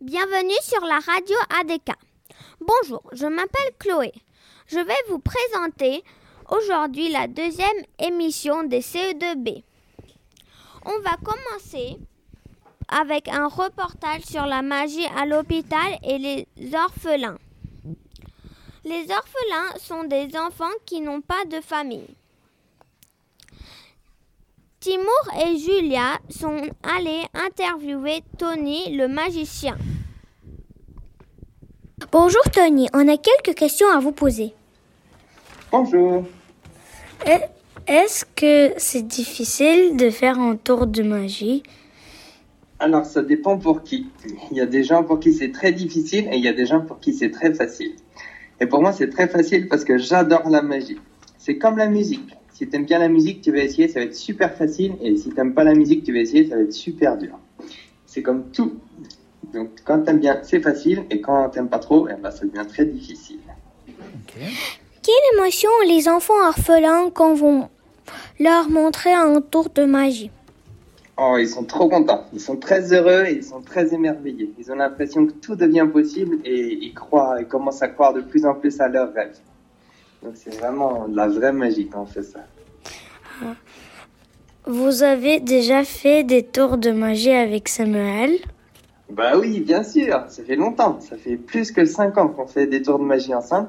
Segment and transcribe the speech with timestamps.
[0.00, 1.92] Bienvenue sur la radio ADK.
[2.60, 4.12] Bonjour, je m'appelle Chloé.
[4.66, 6.02] Je vais vous présenter
[6.50, 7.68] aujourd'hui la deuxième
[8.00, 9.62] émission des CE2B.
[10.84, 11.98] On va commencer
[12.88, 17.38] avec un reportage sur la magie à l'hôpital et les orphelins.
[18.84, 22.16] Les orphelins sont des enfants qui n'ont pas de famille.
[24.82, 25.06] Timur
[25.46, 29.76] et Julia sont allés interviewer Tony le magicien.
[32.10, 34.52] Bonjour Tony, on a quelques questions à vous poser.
[35.70, 36.24] Bonjour.
[37.86, 41.62] Est-ce que c'est difficile de faire un tour de magie?
[42.80, 44.08] Alors ça dépend pour qui.
[44.50, 46.66] Il y a des gens pour qui c'est très difficile et il y a des
[46.66, 47.94] gens pour qui c'est très facile.
[48.58, 50.98] Et pour moi c'est très facile parce que j'adore la magie.
[51.38, 52.34] C'est comme la musique.
[52.62, 54.94] Si tu aimes bien la musique, tu vas essayer, ça va être super facile.
[55.00, 57.36] Et si tu n'aimes pas la musique, tu vas essayer, ça va être super dur.
[58.06, 58.74] C'est comme tout.
[59.52, 61.02] Donc quand tu aimes bien, c'est facile.
[61.10, 63.40] Et quand tu n'aimes pas trop, eh ben, ça devient très difficile.
[64.28, 67.64] Quelle émotion ont les enfants orphelins quand vous
[68.38, 70.30] leur montrer un tour de magie?
[71.18, 72.26] Oh, ils sont trop contents.
[72.32, 74.52] Ils sont très heureux et ils sont très émerveillés.
[74.56, 78.20] Ils ont l'impression que tout devient possible et ils croient, ils commencent à croire de
[78.20, 79.40] plus en plus à leurs rêves.
[80.22, 82.38] Donc c'est vraiment la vraie magie quand on fait ça.
[84.66, 88.32] Vous avez déjà fait des tours de magie avec Samuel
[89.10, 91.00] Bah oui, bien sûr, ça fait longtemps.
[91.00, 93.68] Ça fait plus que 5 ans qu'on fait des tours de magie ensemble.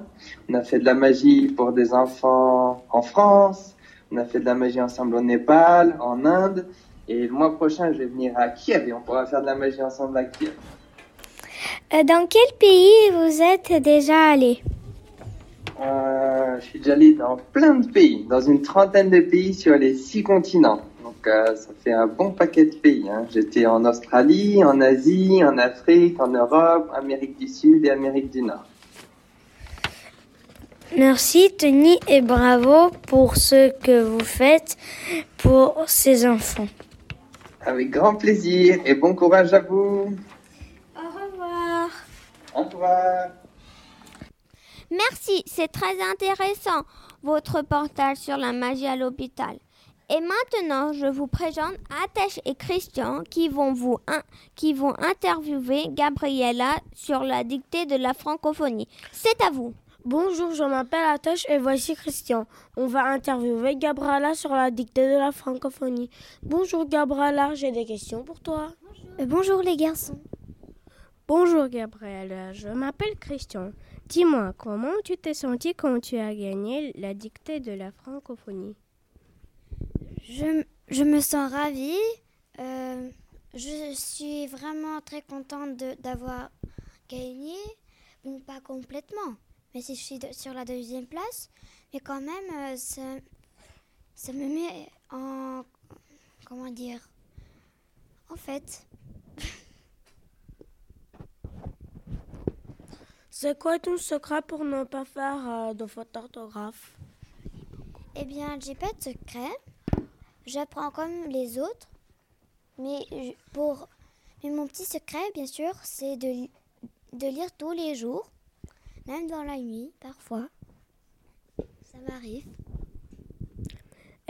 [0.49, 3.75] On a fait de la magie pour des enfants en France,
[4.11, 6.67] on a fait de la magie ensemble au Népal, en Inde,
[7.07, 9.55] et le mois prochain je vais venir à Kiev et on pourra faire de la
[9.55, 10.53] magie ensemble à Kiev.
[11.93, 14.61] Euh, Dans quel pays vous êtes déjà allé?
[16.83, 20.81] Déjà allé dans plein de pays, dans une trentaine de pays sur les six continents.
[21.01, 23.09] Donc euh, ça fait un bon paquet de pays.
[23.09, 23.25] Hein.
[23.31, 28.41] J'étais en Australie, en Asie, en Afrique, en Europe, Amérique du Sud et Amérique du
[28.41, 28.65] Nord.
[30.97, 34.77] Merci Tony et bravo pour ce que vous faites
[35.37, 36.67] pour ces enfants.
[37.61, 40.13] Avec grand plaisir et bon courage à vous.
[40.95, 41.89] Au revoir.
[42.55, 43.42] Au revoir.
[44.91, 46.83] Merci, c'est très intéressant
[47.23, 49.57] votre reportage sur la magie à l'hôpital.
[50.09, 51.73] Et maintenant, je vous présente
[52.03, 54.21] Atesh et Christian qui vont vous in-
[54.55, 58.87] qui vont interviewer Gabriella sur la dictée de la francophonie.
[59.11, 59.73] C'est à vous.
[60.05, 62.45] Bonjour, je m'appelle Atoche et voici Christian.
[62.75, 66.09] On va interviewer Gabriela sur la dictée de la francophonie.
[66.43, 68.67] Bonjour Gabriela, j'ai des questions pour toi.
[69.21, 70.19] Euh, bonjour les garçons.
[71.25, 73.71] Bonjour Gabriela, je m'appelle Christian.
[74.07, 78.75] Dis-moi, comment tu t'es senti quand tu as gagné la dictée de la francophonie?
[80.21, 81.95] Je, me sens ravie.
[82.59, 83.09] Euh,
[83.53, 86.51] je suis vraiment très contente d'avoir
[87.07, 87.55] gagné.
[88.25, 89.35] Bon, pas complètement,
[89.73, 91.49] mais si je suis sur la deuxième place,
[91.93, 93.15] mais quand même, euh, ça,
[94.13, 95.63] ça me met en.
[96.43, 96.99] Comment dire
[98.29, 98.85] En fait,
[103.43, 106.95] C'est quoi ton secret pour ne pas faire euh, de faute d'orthographe?
[108.15, 109.51] Eh bien, j'ai pas de secret.
[110.45, 111.89] J'apprends comme les autres,
[112.77, 113.05] mais
[113.51, 113.89] pour.
[114.41, 116.51] Mais mon petit secret, bien sûr, c'est de, li-
[117.11, 118.31] de lire tous les jours,
[119.07, 120.47] même dans la nuit, parfois.
[121.57, 122.45] Ça m'arrive.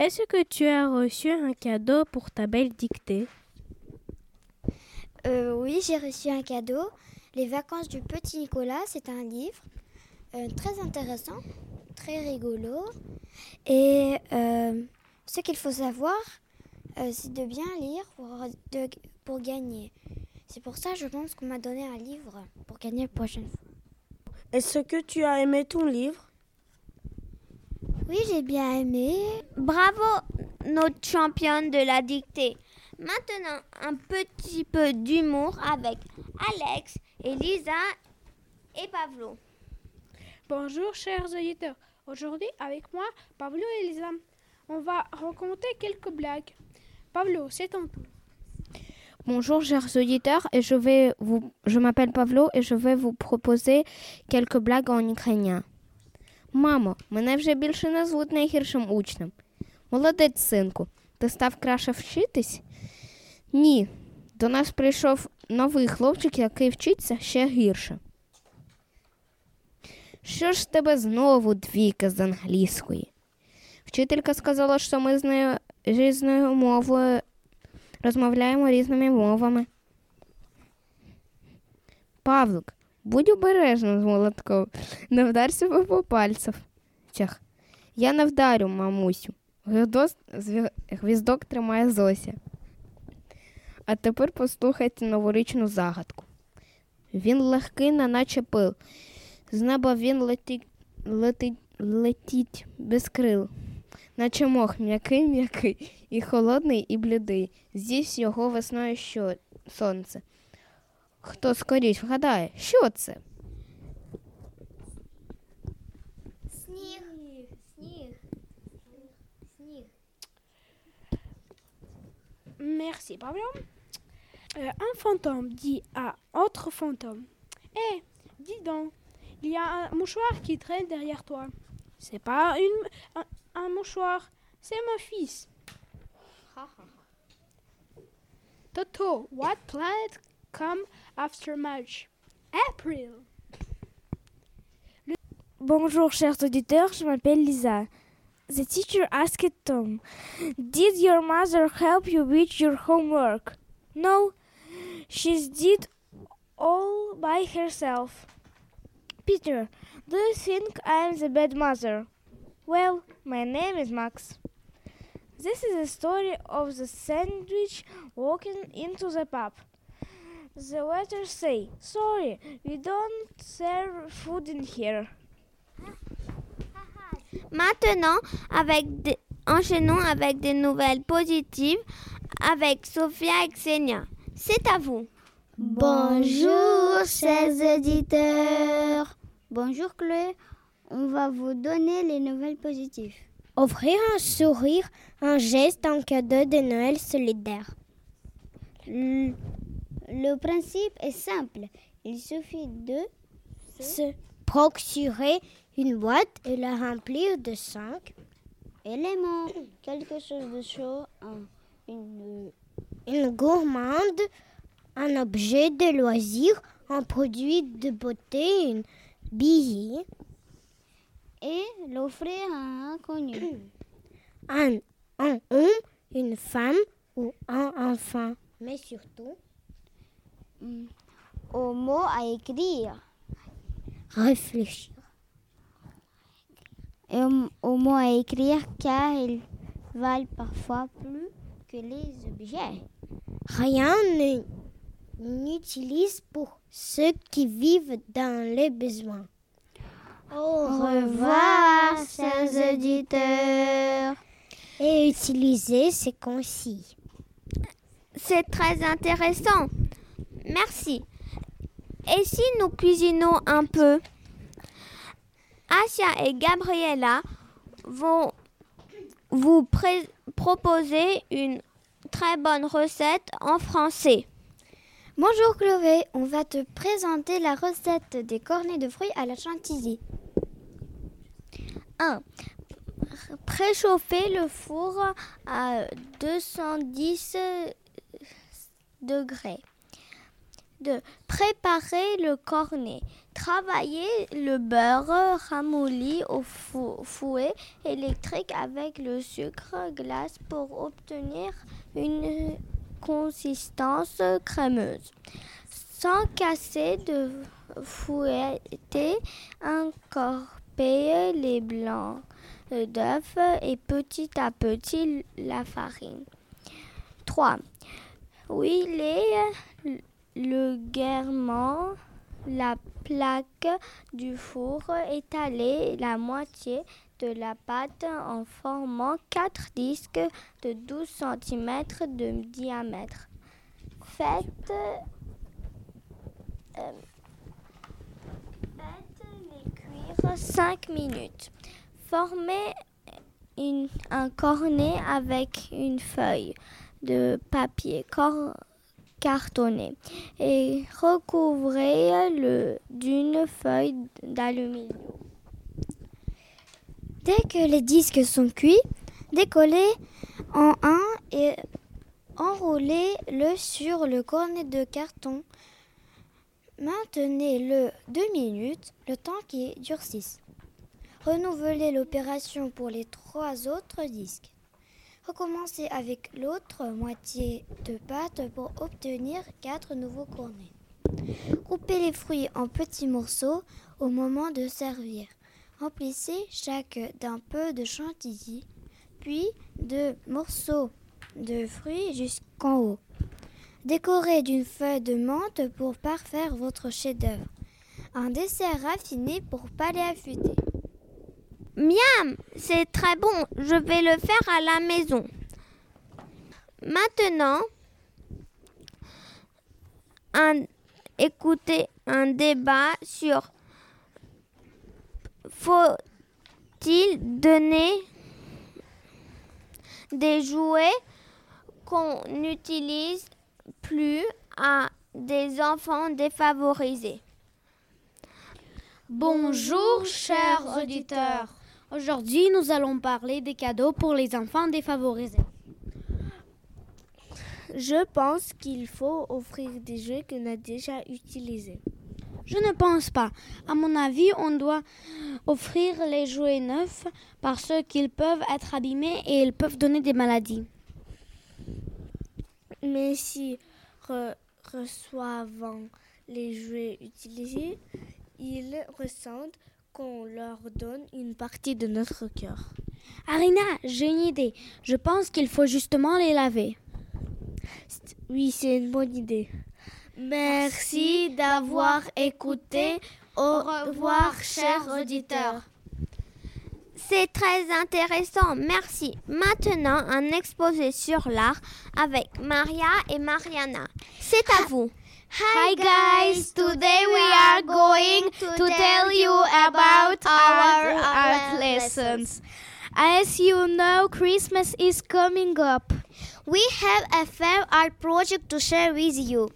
[0.00, 3.28] Est-ce que tu as reçu un cadeau pour ta belle dictée?
[5.28, 6.90] Euh, oui, j'ai reçu un cadeau.
[7.34, 9.60] Les vacances du petit Nicolas, c'est un livre
[10.34, 11.38] euh, très intéressant,
[11.96, 12.84] très rigolo.
[13.66, 14.82] Et euh,
[15.26, 16.14] ce qu'il faut savoir,
[16.98, 18.28] euh, c'est de bien lire pour,
[18.70, 18.88] de-
[19.24, 19.90] pour gagner.
[20.46, 24.34] C'est pour ça, je pense qu'on m'a donné un livre pour gagner la prochaine fois.
[24.52, 26.30] Est-ce que tu as aimé ton livre?
[28.08, 29.16] Oui, j'ai bien aimé.
[29.56, 30.20] Bravo,
[30.66, 32.56] notre championne de la dictée.
[32.98, 35.98] Maintenant, un petit peu d'humour avec
[36.38, 37.81] Alex, Elisa
[38.75, 39.37] et Pavlo.
[40.47, 41.75] Bonjour chers auditeurs.
[42.07, 43.05] Aujourd'hui avec moi,
[43.37, 44.09] Pablo et Elisa.
[44.67, 46.51] On va raconter quelques blagues.
[47.13, 48.03] Pablo, c'est ton tour.
[49.25, 53.83] Bonjour chers auditeurs, et je vais vous, je m'appelle Pavlo і je vais vous proposer
[54.29, 55.63] quelques blagues en ukrainien.
[56.53, 59.31] Мамо, мене вже більше не звуть найгіршим учнем.
[59.91, 60.87] Молодець, синку,
[61.17, 62.61] ти став краще вчитись?
[63.53, 63.87] Ні.
[64.44, 67.98] До нас прийшов новий хлопчик, який вчиться ще гірше.
[70.22, 73.12] Що ж тебе знову двійка з англійської?
[73.84, 77.20] Вчителька сказала, що ми з нею різною мовою
[78.00, 79.66] розмовляємо різними мовами.
[82.22, 82.74] Павлик,
[83.04, 84.66] будь обережним з молотком,
[85.10, 86.54] не вдар себе по пальцях.
[87.96, 89.34] Я не вдарю, мамусю.
[90.90, 92.34] Гвіздок тримає Зося.
[93.86, 96.24] А тепер послухайте новорічну загадку.
[97.14, 98.74] Він легкий, неначе пил.
[99.52, 100.66] З неба він летить,
[101.06, 103.48] летить, летить без крил,
[104.16, 107.50] наче мох м'який, м'який, і холодний, і блідий.
[107.74, 109.34] Здесь його весною що
[109.68, 110.22] сонце.
[111.20, 113.16] Хто скоріш вгадає, що це?
[116.64, 117.02] Сніг.
[117.76, 118.14] Сніг.
[119.56, 119.84] Сніг.
[122.58, 123.73] Merci, Pablo.
[124.56, 127.24] Euh, un fantôme dit à autre fantôme
[127.74, 128.02] Hé,
[128.38, 128.92] dis donc,
[129.42, 131.48] il y a un mouchoir qui traîne derrière toi.
[131.98, 132.88] C'est pas une,
[133.20, 133.24] un,
[133.60, 134.30] un mouchoir,
[134.60, 135.48] c'est mon fils.
[138.72, 140.20] Toto, what planet
[140.52, 140.80] come
[141.16, 142.08] after March?
[142.70, 143.10] April.
[145.60, 147.86] Bonjour chers auditeurs, je m'appelle Lisa.
[148.48, 150.00] The teacher asked Tom,
[150.58, 153.56] Did your mother help you with your homework?
[153.94, 154.32] No,
[155.08, 155.88] she did
[156.58, 158.26] all by herself.
[159.26, 159.68] Peter,
[160.08, 162.06] do you think I am the bad mother?
[162.66, 164.38] Well, my name is Max.
[165.38, 167.84] This is a story of the sandwich
[168.14, 169.52] walking into the pub.
[170.56, 175.08] The waiters say, Sorry, we don't serve food in here.
[177.50, 178.18] Maintenant,
[178.50, 181.78] avec des- enchaînons avec des nouvelles positives
[182.40, 184.04] avec Sophia et Xenia.
[184.34, 185.06] C'est à vous.
[185.58, 189.16] Bonjour, chers auditeurs.
[189.50, 190.36] Bonjour, Chloé.
[190.90, 193.14] On va vous donner les nouvelles positives.
[193.56, 194.88] Offrir un sourire,
[195.20, 197.70] un geste, un cadeau de Noël solidaire.
[198.86, 199.32] Le,
[200.08, 201.60] le principe est simple.
[202.04, 202.98] Il suffit de
[203.80, 204.12] Se
[204.44, 205.40] procurer
[205.78, 208.12] une boîte et la remplir de cinq.
[208.84, 209.46] éléments,
[209.82, 211.46] quelque chose de chaud, un-
[211.88, 212.50] une,
[213.06, 214.20] Une gourmande,
[214.96, 218.82] un objet de loisir, un produit de beauté, une
[219.30, 220.04] billet,
[221.42, 223.36] et l'offrir à un inconnu.
[224.48, 224.78] un,
[225.18, 225.80] un homme,
[226.14, 226.74] une femme
[227.16, 228.34] ou un enfant.
[228.60, 229.36] Mais surtout,
[230.64, 230.86] Mm.
[231.52, 233.00] Au mot à écrire.
[234.10, 234.94] réfléchir.
[237.10, 239.42] Et au, au mot à écrire car ils
[239.94, 241.28] valent parfois plus
[241.68, 242.80] que les objets.
[243.48, 243.94] Rien
[245.18, 249.26] n'utilise pour ceux qui vivent dans les besoins.
[250.34, 254.14] Au revoir, chers auditeurs.
[254.80, 256.96] Et utiliser, c'est concis.
[258.16, 259.68] C'est très intéressant.
[260.46, 261.04] Merci.
[262.06, 264.00] Et si nous cuisinons un peu?
[265.68, 267.22] Asia et Gabriella
[267.84, 268.32] vont
[269.30, 269.68] vous
[270.36, 271.60] proposer une
[272.14, 274.26] très bonne recette en français.
[275.18, 279.98] Bonjour Chloé, on va te présenter la recette des cornets de fruits à la chantilly.
[281.98, 282.20] 1.
[283.46, 284.94] Préchauffer le four
[285.46, 285.84] à
[286.20, 287.36] 210
[289.02, 289.58] degrés.
[290.82, 291.00] 2.
[291.26, 293.00] Préparer le cornet.
[293.34, 297.54] Travailler le beurre ramolli au fou- fouet
[297.84, 301.50] électrique avec le sucre glace pour obtenir
[301.94, 302.56] une
[303.00, 305.12] consistance crémeuse.
[305.68, 307.30] Sans casser de
[307.82, 309.16] fouetter,
[309.60, 312.20] incorporer les blancs
[312.70, 316.24] d'œufs et petit à petit la farine.
[317.26, 317.58] 3.
[318.50, 319.22] Huiler
[320.36, 321.94] légèrement
[322.46, 323.68] la plaque
[324.12, 326.82] du four, étaler la moitié
[327.18, 330.20] de la pâte en formant 4 disques
[330.62, 333.28] de 12 cm de diamètre.
[334.04, 334.72] Faites,
[336.78, 336.92] euh,
[338.76, 341.50] faites-les cuire 5 minutes.
[342.08, 342.74] Formez
[344.10, 346.54] un cornet avec une feuille
[347.02, 348.04] de papier
[349.20, 349.96] cartonné
[350.38, 355.23] et recouvrez-le d'une feuille d'aluminium.
[357.24, 358.80] Dès que les disques sont cuits,
[359.32, 359.92] décollez
[360.52, 361.00] en un
[361.32, 361.56] et
[362.36, 365.42] enroulez-le sur le cornet de carton.
[366.78, 370.38] Maintenez-le deux minutes, le temps qu'il durcisse.
[371.24, 374.52] Renouvelez l'opération pour les trois autres disques.
[375.26, 380.74] Recommencez avec l'autre moitié de pâte pour obtenir quatre nouveaux cornets.
[381.64, 383.62] Coupez les fruits en petits morceaux
[383.98, 385.26] au moment de servir.
[385.80, 388.64] Remplissez chaque d'un peu de chantilly,
[389.20, 389.46] puis
[389.80, 390.90] de morceaux
[391.36, 392.98] de fruits jusqu'en haut.
[393.84, 397.46] Décorez d'une feuille de menthe pour parfaire votre chef-d'œuvre.
[398.14, 400.52] Un dessert raffiné pour palais affûté.
[401.76, 403.44] Miam, c'est très bon.
[403.58, 405.26] Je vais le faire à la maison.
[406.86, 407.60] Maintenant,
[411.18, 413.50] écoutez un débat sur
[415.50, 417.92] faut-il donner
[420.12, 420.88] des jouets
[421.84, 423.26] qu'on n'utilise
[423.82, 424.22] plus
[424.56, 427.20] à des enfants défavorisés?
[429.08, 431.48] Bonjour chers auditeurs.
[431.90, 435.44] Aujourd'hui nous allons parler des cadeaux pour les enfants défavorisés.
[437.76, 441.80] Je pense qu'il faut offrir des jouets qu'on a déjà utilisés.
[442.46, 443.30] Je ne pense pas.
[443.66, 444.82] À mon avis, on doit
[445.46, 447.06] offrir les jouets neufs
[447.40, 450.64] parce qu'ils peuvent être abîmés et ils peuvent donner des maladies.
[452.82, 453.58] Mais si
[454.08, 454.34] re
[454.72, 455.82] reçoivant
[456.28, 457.78] les jouets utilisés,
[458.38, 459.58] ils ressentent
[459.92, 462.74] qu'on leur donne une partie de notre cœur.
[463.26, 464.52] Arina, j'ai une idée.
[464.82, 466.76] Je pense qu'il faut justement les laver.
[468.28, 469.48] Oui, c'est une bonne idée.
[470.16, 473.00] Merci d'avoir écouté.
[473.36, 475.62] Au revoir, chers auditeurs.
[476.96, 479.18] C'est très intéressant, merci.
[479.26, 481.60] Maintenant, un exposé sur l'art
[481.96, 483.86] avec Maria et Mariana.
[484.20, 484.90] C'est à vous.
[485.36, 489.32] Hi guys, today we are going to tell you
[489.66, 492.40] about our art lessons.
[492.94, 495.92] As you know, Christmas is coming up.
[496.46, 499.50] We have a fun art project to share with you.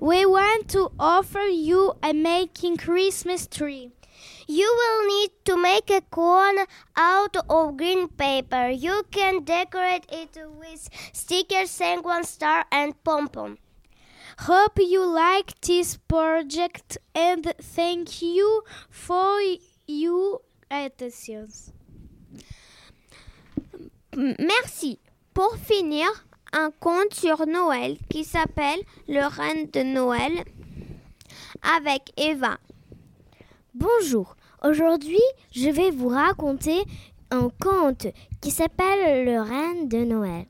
[0.00, 3.92] We want to offer you a making Christmas tree.
[4.48, 6.64] You will need to make a cone
[6.96, 8.70] out of green paper.
[8.70, 13.58] You can decorate it with stickers, sanguine star, and pom pom.
[14.38, 19.38] Hope you like this project and thank you for
[19.86, 20.40] your
[20.70, 21.48] attention.
[24.16, 24.98] Merci.
[25.34, 26.10] Pour finir,
[26.52, 30.44] un conte sur Noël qui s'appelle Le Reine de Noël
[31.76, 32.58] avec Eva.
[33.74, 35.20] Bonjour, aujourd'hui
[35.52, 36.82] je vais vous raconter
[37.30, 38.08] un conte
[38.40, 40.46] qui s'appelle Le Reine de Noël.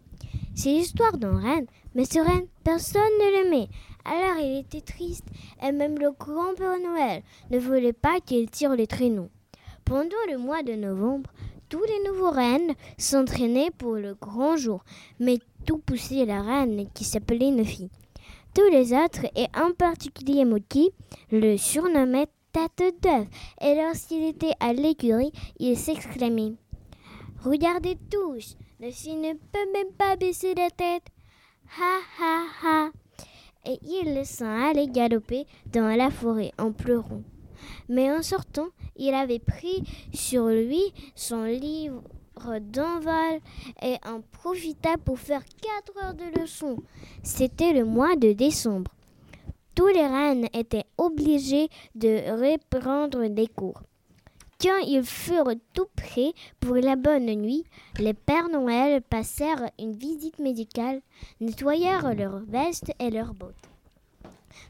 [0.55, 3.69] C'est l'histoire d'un reine, mais ce reine, personne ne l'aimait.
[4.05, 5.27] Alors il était triste
[5.63, 9.31] et même le grand Père Noël ne voulait pas qu'il tire les traîneaux.
[9.85, 11.31] Pendant le mois de novembre,
[11.69, 14.83] tous les nouveaux reines s'entraînaient pour le grand jour,
[15.21, 17.91] mais tout poussait la reine qui s'appelait Nefi.
[18.55, 20.91] Tous les autres, et en particulier Moki,
[21.31, 23.27] le surnommaient tête d'œuf,
[23.61, 26.55] et lorsqu'il était à l'écurie, il s'exclamait
[27.45, 31.05] Regardez tous, Nefi ne peut même pas baisser la tête.
[31.79, 32.91] Ha ha ha
[33.65, 37.23] Et il s'en allait galoper dans la forêt en pleurant.
[37.89, 42.03] Mais en sortant, il avait pris sur lui son livre
[42.61, 43.41] d'envol
[43.83, 46.77] et en profita pour faire quatre heures de leçon.
[47.23, 48.91] C'était le mois de décembre.
[49.75, 53.83] Tous les reines étaient obligés de reprendre des cours.
[54.61, 57.65] Quand ils furent tout prêts pour la bonne nuit,
[57.99, 61.01] les Pères Noël passèrent une visite médicale,
[61.41, 63.55] nettoyèrent leurs vestes et leurs bottes.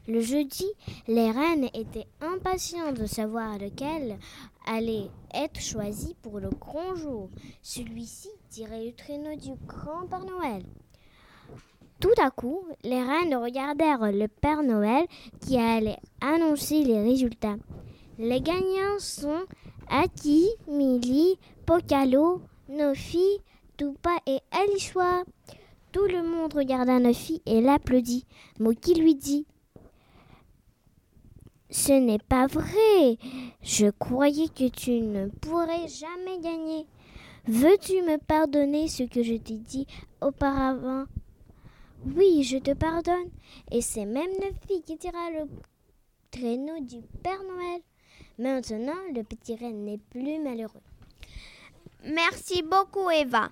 [0.07, 0.67] Le jeudi,
[1.07, 4.17] les reines étaient impatientes de savoir lequel
[4.65, 7.29] allait être choisi pour le grand jour.
[7.61, 10.63] Celui-ci tirait le traîneau du grand Père Noël.
[11.99, 15.05] Tout à coup, les reines regardèrent le Père Noël
[15.39, 17.57] qui allait annoncer les résultats.
[18.17, 19.45] Les gagnants sont
[19.87, 23.41] Aki, Mili, Pokalo, Nofi,
[23.77, 25.23] Tupa et Alichois.
[25.91, 28.25] Tout le monde regarda Nofi et l'applaudit.
[28.59, 29.45] Moki lui dit
[31.71, 33.17] ce n'est pas vrai.
[33.63, 36.85] Je croyais que tu ne pourrais jamais gagner.
[37.47, 39.87] Veux-tu me pardonner ce que je t'ai dit
[40.21, 41.05] auparavant?
[42.05, 43.29] Oui, je te pardonne.
[43.71, 45.47] Et c'est même la fille qui tira le
[46.29, 47.81] traîneau du Père Noël.
[48.37, 50.81] Maintenant, le petit reine n'est plus malheureux.
[52.03, 53.49] Merci beaucoup, Eva.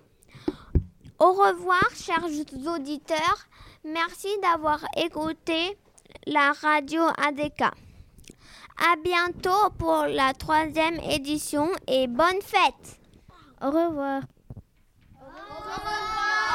[1.19, 3.47] Au revoir, chers auditeurs.
[3.83, 5.77] Merci d'avoir écouté
[6.25, 7.88] la radio ADK.
[8.79, 12.99] À bientôt pour la troisième édition et bonne fête.
[13.61, 14.21] Au revoir.